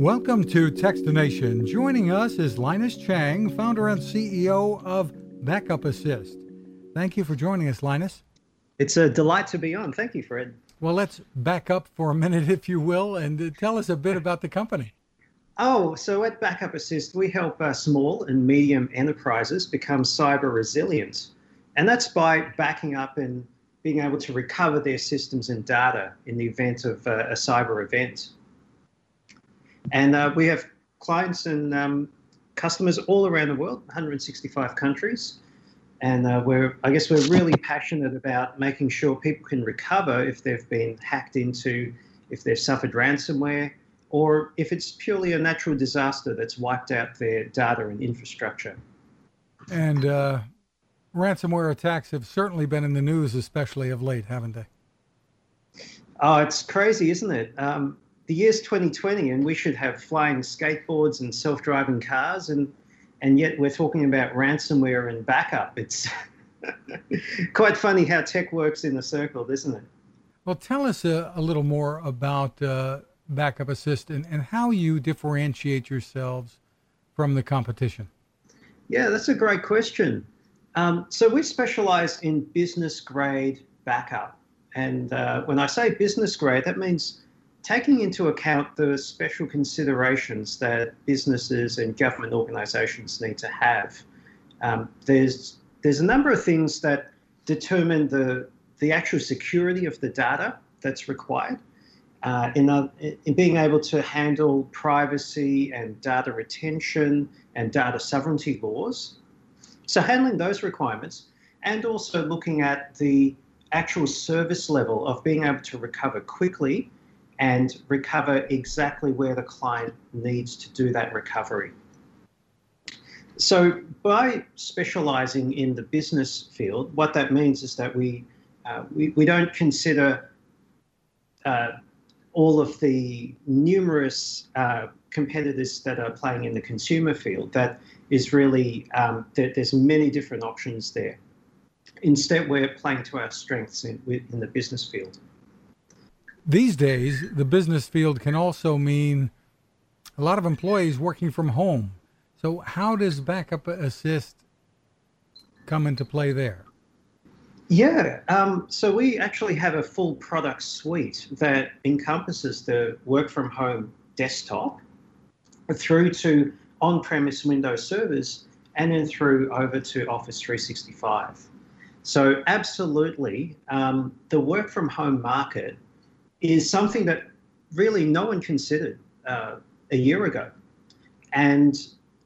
[0.00, 1.66] Welcome to Techstination.
[1.66, 5.12] Joining us is Linus Chang, founder and CEO of
[5.44, 6.38] Backup Assist.
[6.94, 8.22] Thank you for joining us, Linus.
[8.78, 9.92] It's a delight to be on.
[9.92, 10.54] Thank you, Fred.
[10.80, 13.96] Well, let's back up for a minute, if you will, and uh, tell us a
[13.96, 14.94] bit about the company.
[15.58, 21.26] Oh, so at Backup Assist, we help uh, small and medium enterprises become cyber resilient.
[21.76, 23.46] And that's by backing up and
[23.82, 27.84] being able to recover their systems and data in the event of uh, a cyber
[27.84, 28.30] event.
[29.92, 30.66] And uh, we have
[30.98, 32.08] clients and um,
[32.54, 35.38] customers all around the world, 165 countries.
[36.02, 40.42] And uh, we're, I guess we're really passionate about making sure people can recover if
[40.42, 41.92] they've been hacked into,
[42.30, 43.72] if they've suffered ransomware,
[44.10, 48.76] or if it's purely a natural disaster that's wiped out their data and infrastructure.
[49.70, 50.40] And uh,
[51.14, 54.66] ransomware attacks have certainly been in the news, especially of late, haven't they?
[56.20, 57.54] Oh, it's crazy, isn't it?
[57.58, 57.96] Um,
[58.30, 62.72] the year's 2020, and we should have flying skateboards and self-driving cars, and
[63.22, 65.76] and yet we're talking about ransomware and backup.
[65.76, 66.08] It's
[67.54, 69.82] quite funny how tech works in a circle, isn't it?
[70.44, 75.00] Well, tell us a, a little more about uh, Backup Assist and, and how you
[75.00, 76.60] differentiate yourselves
[77.16, 78.08] from the competition.
[78.86, 80.24] Yeah, that's a great question.
[80.76, 84.38] Um, so we specialize in business grade backup.
[84.76, 87.22] And uh, when I say business grade, that means
[87.62, 94.02] taking into account the special considerations that businesses and government organisations need to have,
[94.62, 97.10] um, there's there's a number of things that
[97.44, 101.58] determine the the actual security of the data that's required.
[102.22, 102.86] Uh, in, uh,
[103.24, 109.14] in being able to handle privacy and data retention and data sovereignty laws.
[109.86, 111.28] So, handling those requirements
[111.62, 113.34] and also looking at the
[113.72, 116.90] actual service level of being able to recover quickly
[117.40, 121.72] and recover exactly where the client needs to do that recovery.
[123.38, 128.24] So, by specializing in the business field, what that means is that we,
[128.66, 130.30] uh, we, we, don't consider
[131.46, 131.70] uh,
[132.34, 137.54] all of the numerous uh, competitors that are playing in the consumer field.
[137.54, 137.80] That
[138.10, 141.18] is really, um, there, there's many different options there.
[142.02, 145.18] Instead, we're playing to our strengths in, in the business field.
[146.46, 149.30] These days, the business field can also mean
[150.16, 151.92] a lot of employees working from home.
[152.40, 154.36] So, how does Backup Assist
[155.66, 156.64] come into play there?
[157.68, 163.48] Yeah, um, so we actually have a full product suite that encompasses the work from
[163.48, 164.80] home desktop
[165.74, 171.38] through to on premise Windows servers and then through over to Office 365.
[172.02, 175.76] So, absolutely, um, the work from home market
[176.40, 177.24] is something that
[177.74, 179.56] really no one considered uh,
[179.90, 180.50] a year ago.
[181.32, 181.76] And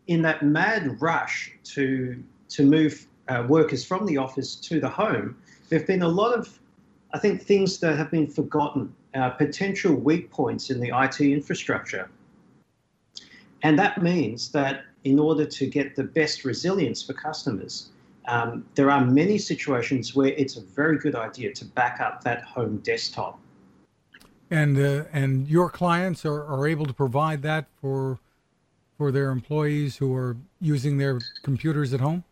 [0.06, 5.36] in that mad rush to, to move uh, workers from the office to the home,
[5.68, 6.58] there have been a lot of,
[7.12, 12.08] I think, things that have been forgotten, uh, potential weak points in the IT infrastructure.
[13.62, 17.90] And that means that in order to get the best resilience for customers,
[18.26, 22.42] um, there are many situations where it's a very good idea to back up that
[22.42, 23.38] home desktop
[24.54, 28.18] and uh, and your clients are, are able to provide that for
[28.96, 32.22] for their employees who are using their computers at home?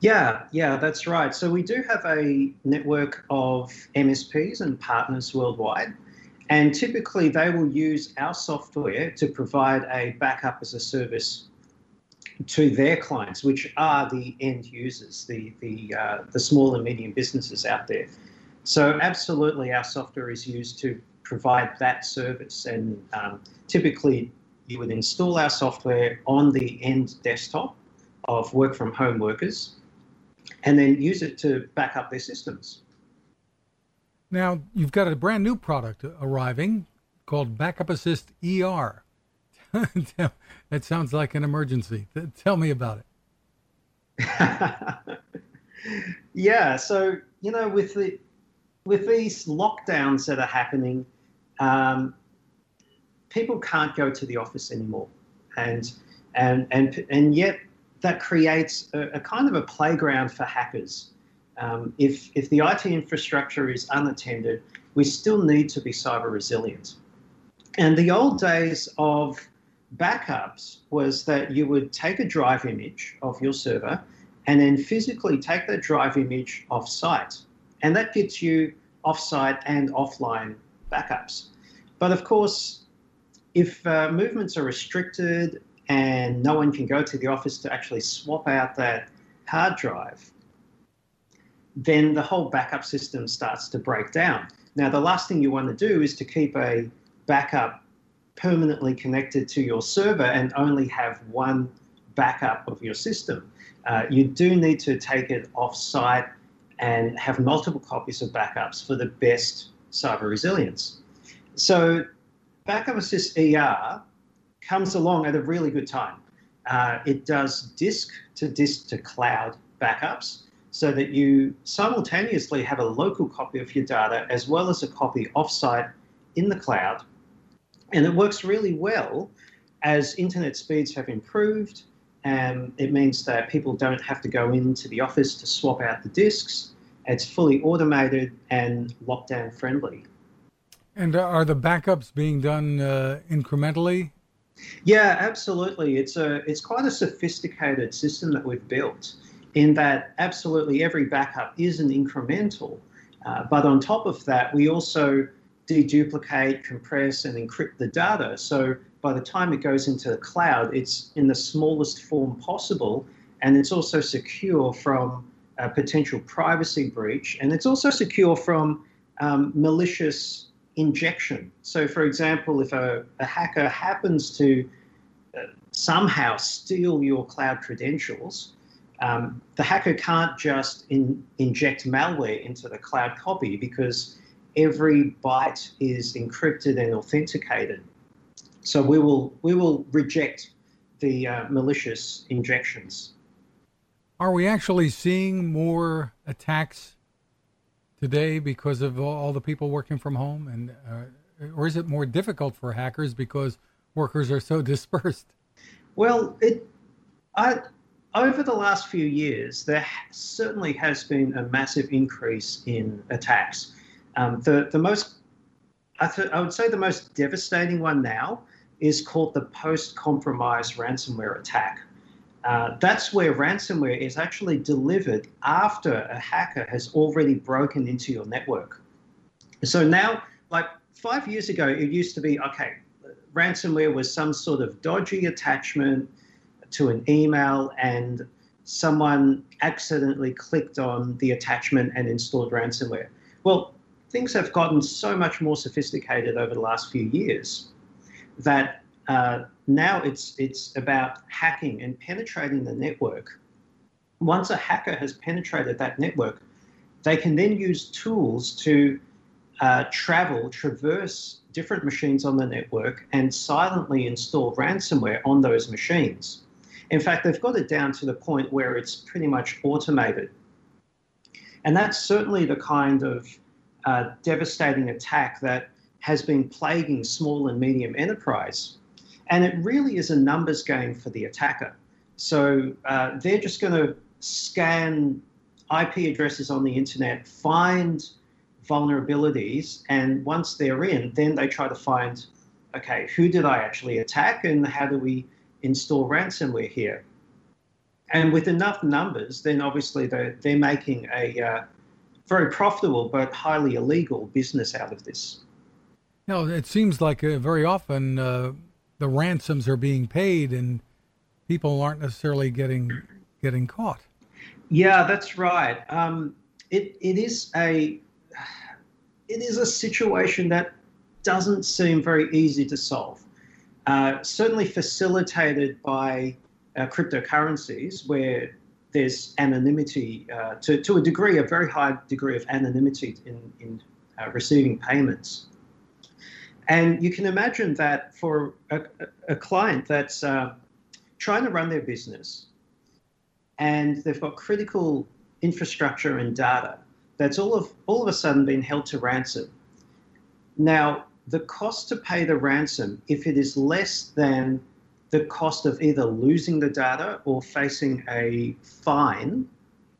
[0.00, 1.34] Yeah yeah that's right.
[1.34, 5.94] So we do have a network of msps and partners worldwide.
[6.50, 11.48] And typically they will use our software to provide a backup as a service
[12.46, 17.12] to their clients, which are the end users, the the uh, the small and medium
[17.12, 18.06] businesses out there.
[18.68, 22.66] So absolutely, our software is used to provide that service.
[22.66, 24.30] And um, typically,
[24.66, 27.74] you would install our software on the end desktop
[28.28, 29.76] of work from home workers
[30.64, 32.82] and then use it to back up their systems.
[34.30, 36.84] Now, you've got a brand new product arriving
[37.24, 39.02] called Backup Assist ER.
[39.72, 42.06] that sounds like an emergency.
[42.36, 43.02] Tell me about
[44.18, 44.28] it.
[46.34, 48.18] yeah, so, you know, with the
[48.88, 51.04] with these lockdowns that are happening,
[51.60, 52.14] um,
[53.28, 55.06] people can't go to the office anymore,
[55.58, 55.92] and
[56.34, 57.60] and and and yet
[58.00, 61.10] that creates a, a kind of a playground for hackers.
[61.58, 64.62] Um, if if the IT infrastructure is unattended,
[64.94, 66.94] we still need to be cyber resilient.
[67.76, 69.38] And the old days of
[69.96, 74.02] backups was that you would take a drive image of your server
[74.46, 77.36] and then physically take that drive image off site
[77.82, 78.72] and that gets you
[79.04, 80.56] offsite and offline
[80.90, 81.46] backups.
[81.98, 82.84] But of course,
[83.54, 88.00] if uh, movements are restricted and no one can go to the office to actually
[88.00, 89.08] swap out that
[89.46, 90.30] hard drive,
[91.76, 94.48] then the whole backup system starts to break down.
[94.76, 96.88] Now, the last thing you want to do is to keep a
[97.26, 97.82] backup
[98.36, 101.70] permanently connected to your server and only have one
[102.14, 103.50] backup of your system.
[103.86, 106.26] Uh, you do need to take it off site
[106.78, 110.98] and have multiple copies of backups for the best cyber resilience.
[111.54, 112.04] So,
[112.66, 114.02] Backup Assist ER
[114.60, 116.16] comes along at a really good time.
[116.66, 122.84] Uh, it does disk to disk to cloud backups so that you simultaneously have a
[122.84, 125.90] local copy of your data as well as a copy offsite
[126.36, 127.02] in the cloud.
[127.92, 129.30] And it works really well
[129.82, 131.82] as internet speeds have improved.
[132.28, 136.02] And it means that people don't have to go into the office to swap out
[136.02, 136.72] the disks.
[137.06, 140.04] It's fully automated and lockdown friendly.
[140.94, 144.10] And are the backups being done uh, incrementally?
[144.84, 145.96] Yeah, absolutely.
[145.96, 149.14] It's a it's quite a sophisticated system that we've built
[149.54, 152.78] in that absolutely every backup is an incremental.
[153.24, 155.26] Uh, but on top of that, we also
[155.66, 158.36] deduplicate, compress, and encrypt the data.
[158.36, 163.06] So by the time it goes into the cloud, it's in the smallest form possible,
[163.42, 165.28] and it's also secure from
[165.58, 168.84] a potential privacy breach, and it's also secure from
[169.20, 170.46] um, malicious
[170.76, 171.50] injection.
[171.62, 174.68] So, for example, if a, a hacker happens to
[175.36, 175.42] uh,
[175.72, 178.52] somehow steal your cloud credentials,
[179.00, 184.18] um, the hacker can't just in, inject malware into the cloud copy because
[184.56, 187.82] every byte is encrypted and authenticated.
[188.62, 190.50] So we will we will reject
[191.00, 193.12] the uh, malicious injections.
[194.20, 196.96] Are we actually seeing more attacks
[198.00, 202.04] today because of all the people working from home, and uh, or is it more
[202.04, 203.58] difficult for hackers because
[203.94, 205.26] workers are so dispersed?
[205.94, 206.66] Well, it
[207.36, 207.60] I
[208.14, 213.72] over the last few years, there certainly has been a massive increase in attacks.
[214.16, 215.16] Um, the, the most,
[216.00, 218.42] I, th- I would say the most devastating one now
[218.80, 221.80] is called the post compromise ransomware attack.
[222.44, 228.24] Uh, that's where ransomware is actually delivered after a hacker has already broken into your
[228.26, 228.80] network.
[229.64, 232.74] So now, like five years ago, it used to be okay,
[233.34, 236.08] ransomware was some sort of dodgy attachment
[236.70, 238.26] to an email and
[238.64, 243.08] someone accidentally clicked on the attachment and installed ransomware.
[243.42, 243.74] Well,
[244.10, 247.68] things have gotten so much more sophisticated over the last few years
[248.38, 253.40] that uh, now it's it's about hacking and penetrating the network.
[254.20, 256.40] Once a hacker has penetrated that network,
[257.02, 258.98] they can then use tools to
[259.60, 266.42] uh, travel, traverse different machines on the network, and silently install ransomware on those machines.
[266.90, 270.30] In fact, they've got it down to the point where it's pretty much automated.
[271.64, 273.28] And that's certainly the kind of
[273.88, 275.70] uh, devastating attack that
[276.00, 278.76] has been plaguing small and medium enterprise.
[279.28, 281.74] And it really is a numbers game for the attacker.
[282.16, 285.22] So uh, they're just going to scan
[285.80, 288.04] IP addresses on the internet, find
[288.68, 292.26] vulnerabilities, and once they're in, then they try to find
[292.76, 295.24] okay, who did I actually attack and how do we
[295.62, 297.04] install ransomware here.
[298.10, 301.62] And with enough numbers, then obviously they're, they're making a uh,
[302.28, 305.40] very profitable but highly illegal business out of this.
[306.26, 308.52] No, it seems like uh, very often uh,
[308.98, 310.80] the ransoms are being paid and
[311.48, 312.92] people aren't necessarily getting
[313.42, 314.00] getting caught.
[314.70, 315.82] Yeah, that's right.
[315.88, 316.36] Um,
[316.70, 317.98] it it is a
[319.28, 320.72] it is a situation that
[321.22, 323.22] doesn't seem very easy to solve.
[323.86, 326.36] Uh, certainly facilitated by
[326.76, 328.57] uh, cryptocurrencies where
[328.92, 333.82] there's anonymity uh, to, to a degree, a very high degree of anonymity in, in
[334.18, 335.46] uh, receiving payments.
[336.68, 338.82] And you can imagine that for a,
[339.28, 340.54] a client that's uh,
[341.18, 342.46] trying to run their business
[343.58, 345.06] and they've got critical
[345.42, 346.78] infrastructure and data
[347.18, 349.50] that's all of all of a sudden been held to ransom.
[350.56, 354.60] Now, the cost to pay the ransom, if it is less than
[355.10, 359.48] the cost of either losing the data or facing a fine,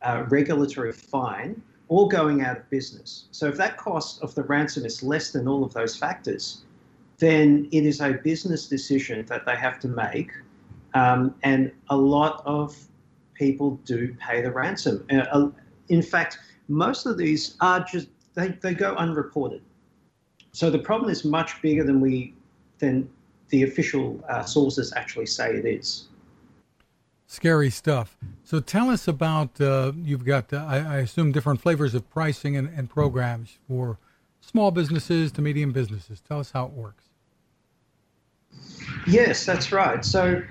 [0.02, 3.24] a regulatory fine, or going out of business.
[3.30, 6.62] So if that cost of the ransom is less than all of those factors,
[7.18, 10.30] then it is a business decision that they have to make.
[10.94, 12.76] Um, and a lot of
[13.34, 15.06] people do pay the ransom.
[15.10, 15.48] Uh,
[15.88, 16.38] in fact,
[16.68, 19.62] most of these are just, they, they go unreported.
[20.52, 22.34] So the problem is much bigger than we
[22.78, 23.08] than
[23.50, 26.08] the official uh, sources actually say it is.
[27.26, 28.16] Scary stuff.
[28.44, 32.56] So tell us about uh, you've got, uh, I, I, assume, different flavors of pricing
[32.56, 33.98] and, and, programs for
[34.40, 36.22] small businesses to medium businesses.
[36.26, 37.04] Tell us how it works.
[39.06, 40.02] Yes, that's right.
[40.02, 40.42] So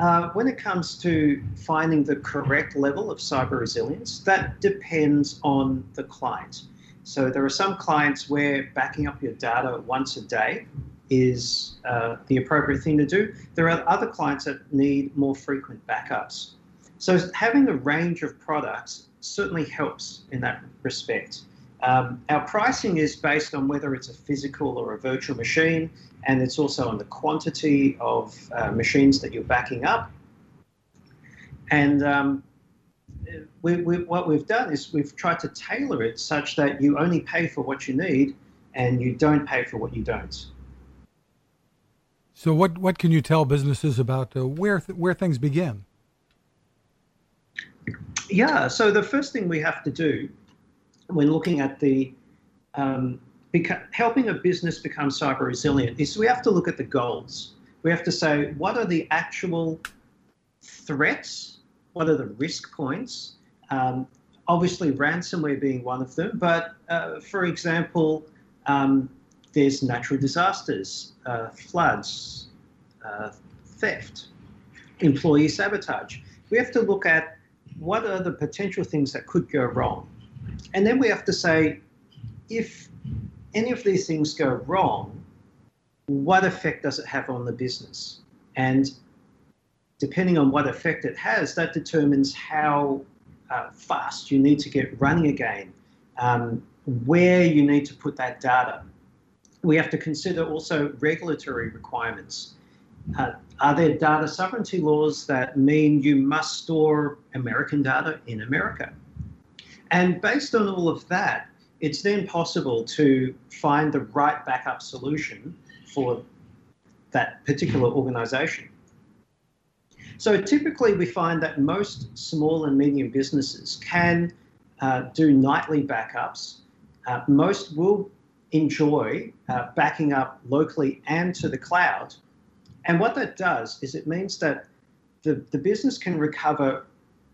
[0.00, 5.84] uh, when it comes to finding the correct level of cyber resilience, that depends on
[5.94, 6.62] the client.
[7.04, 10.66] So there are some clients where backing up your data once a day
[11.10, 13.34] is uh, the appropriate thing to do.
[13.54, 16.52] There are other clients that need more frequent backups.
[16.98, 21.42] So having a range of products certainly helps in that respect.
[21.82, 25.90] Um, our pricing is based on whether it's a physical or a virtual machine,
[26.24, 30.10] and it's also on the quantity of uh, machines that you're backing up.
[31.70, 32.42] And um,
[33.62, 37.20] we, we, what we've done is we've tried to tailor it such that you only
[37.20, 38.34] pay for what you need
[38.74, 40.46] and you don't pay for what you don't.
[42.44, 45.86] So, what, what can you tell businesses about uh, where, th- where things begin?
[48.28, 50.28] Yeah, so the first thing we have to do
[51.06, 52.12] when looking at the
[52.74, 53.18] um,
[53.54, 57.54] beca- helping a business become cyber resilient is we have to look at the goals.
[57.82, 59.80] We have to say what are the actual
[60.62, 61.60] threats,
[61.94, 63.36] what are the risk points.
[63.70, 64.06] Um,
[64.48, 68.26] obviously, ransomware being one of them, but uh, for example,
[68.66, 69.08] um,
[69.54, 72.48] there's natural disasters, uh, floods,
[73.04, 73.30] uh,
[73.64, 74.26] theft,
[75.00, 76.18] employee sabotage.
[76.50, 77.36] We have to look at
[77.78, 80.08] what are the potential things that could go wrong.
[80.74, 81.80] And then we have to say,
[82.48, 82.88] if
[83.54, 85.24] any of these things go wrong,
[86.06, 88.20] what effect does it have on the business?
[88.56, 88.90] And
[89.98, 93.00] depending on what effect it has, that determines how
[93.50, 95.72] uh, fast you need to get running again,
[96.18, 96.62] um,
[97.06, 98.82] where you need to put that data.
[99.64, 102.54] We have to consider also regulatory requirements.
[103.18, 108.92] Uh, are there data sovereignty laws that mean you must store American data in America?
[109.90, 111.48] And based on all of that,
[111.80, 115.56] it's then possible to find the right backup solution
[115.92, 116.22] for
[117.12, 118.68] that particular organization.
[120.18, 124.32] So typically, we find that most small and medium businesses can
[124.80, 126.56] uh, do nightly backups.
[127.06, 128.10] Uh, most will
[128.54, 132.14] enjoy uh, backing up locally and to the cloud.
[132.86, 134.66] And what that does is it means that
[135.22, 136.86] the, the business can recover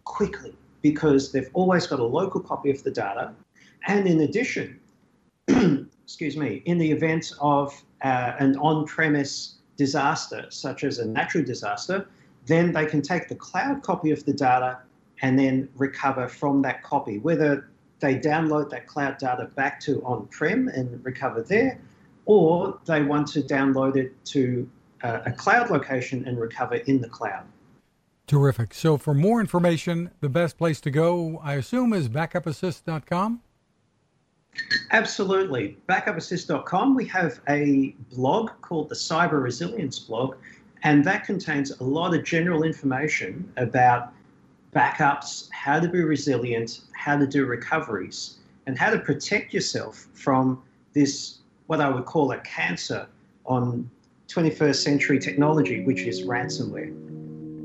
[0.05, 3.35] quickly because they've always got a local copy of the data.
[3.87, 4.81] And in addition,
[5.49, 11.45] excuse me, in the event of uh, an on premise disaster, such as a natural
[11.45, 12.09] disaster,
[12.47, 14.79] then they can take the cloud copy of the data
[15.21, 17.70] and then recover from that copy, whether
[18.01, 21.81] they download that cloud data back to on prem and recover there,
[22.27, 24.69] or they want to download it to
[25.03, 27.45] uh, a cloud location and recover in the cloud.
[28.27, 28.75] Terrific.
[28.75, 33.41] So, for more information, the best place to go, I assume, is backupassist.com?
[34.93, 35.77] Absolutely.
[35.89, 40.37] Backupassist.com, we have a blog called the Cyber Resilience blog,
[40.83, 44.13] and that contains a lot of general information about
[44.75, 50.63] backups, how to be resilient, how to do recoveries, and how to protect yourself from
[50.93, 53.07] this, what I would call a cancer
[53.47, 53.91] on
[54.29, 56.95] 21st century technology, which is ransomware.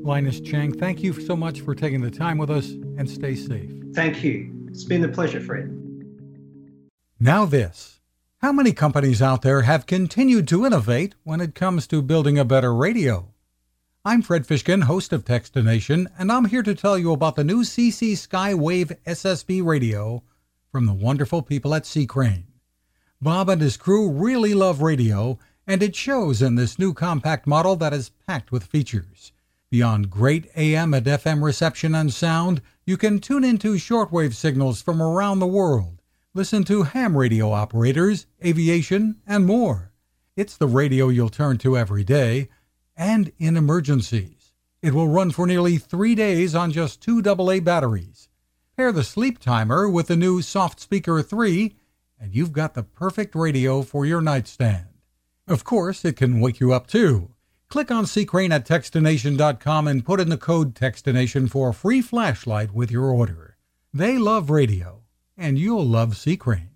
[0.04, 3.70] Linus Cheng, thank you so much for taking the time with us and stay safe.
[3.94, 4.52] Thank you.
[4.68, 5.72] It's been a pleasure, Fred.
[7.18, 8.00] Now, this.
[8.38, 12.44] How many companies out there have continued to innovate when it comes to building a
[12.44, 13.32] better radio?
[14.06, 17.64] I'm Fred Fishkin, host of Techstination, and I'm here to tell you about the new
[17.64, 20.22] CC Skywave SSB radio
[20.70, 22.06] from the wonderful people at C.
[22.06, 22.46] Crane.
[23.20, 27.74] Bob and his crew really love radio, and it shows in this new compact model
[27.74, 29.32] that is packed with features.
[29.70, 35.02] Beyond great AM and FM reception and sound, you can tune into shortwave signals from
[35.02, 36.00] around the world,
[36.32, 39.90] listen to ham radio operators, aviation, and more.
[40.36, 42.50] It's the radio you'll turn to every day
[42.96, 44.52] and in emergencies.
[44.82, 48.28] It will run for nearly three days on just two AA batteries.
[48.76, 51.74] Pair the sleep timer with the new Soft Speaker 3,
[52.20, 54.88] and you've got the perfect radio for your nightstand.
[55.48, 57.30] Of course, it can wake you up too.
[57.68, 58.24] Click on C.
[58.24, 63.06] Crane at Techstination.com and put in the code Techstination for a free flashlight with your
[63.06, 63.56] order.
[63.92, 65.02] They love radio,
[65.36, 66.36] and you'll love C.
[66.36, 66.70] Crane.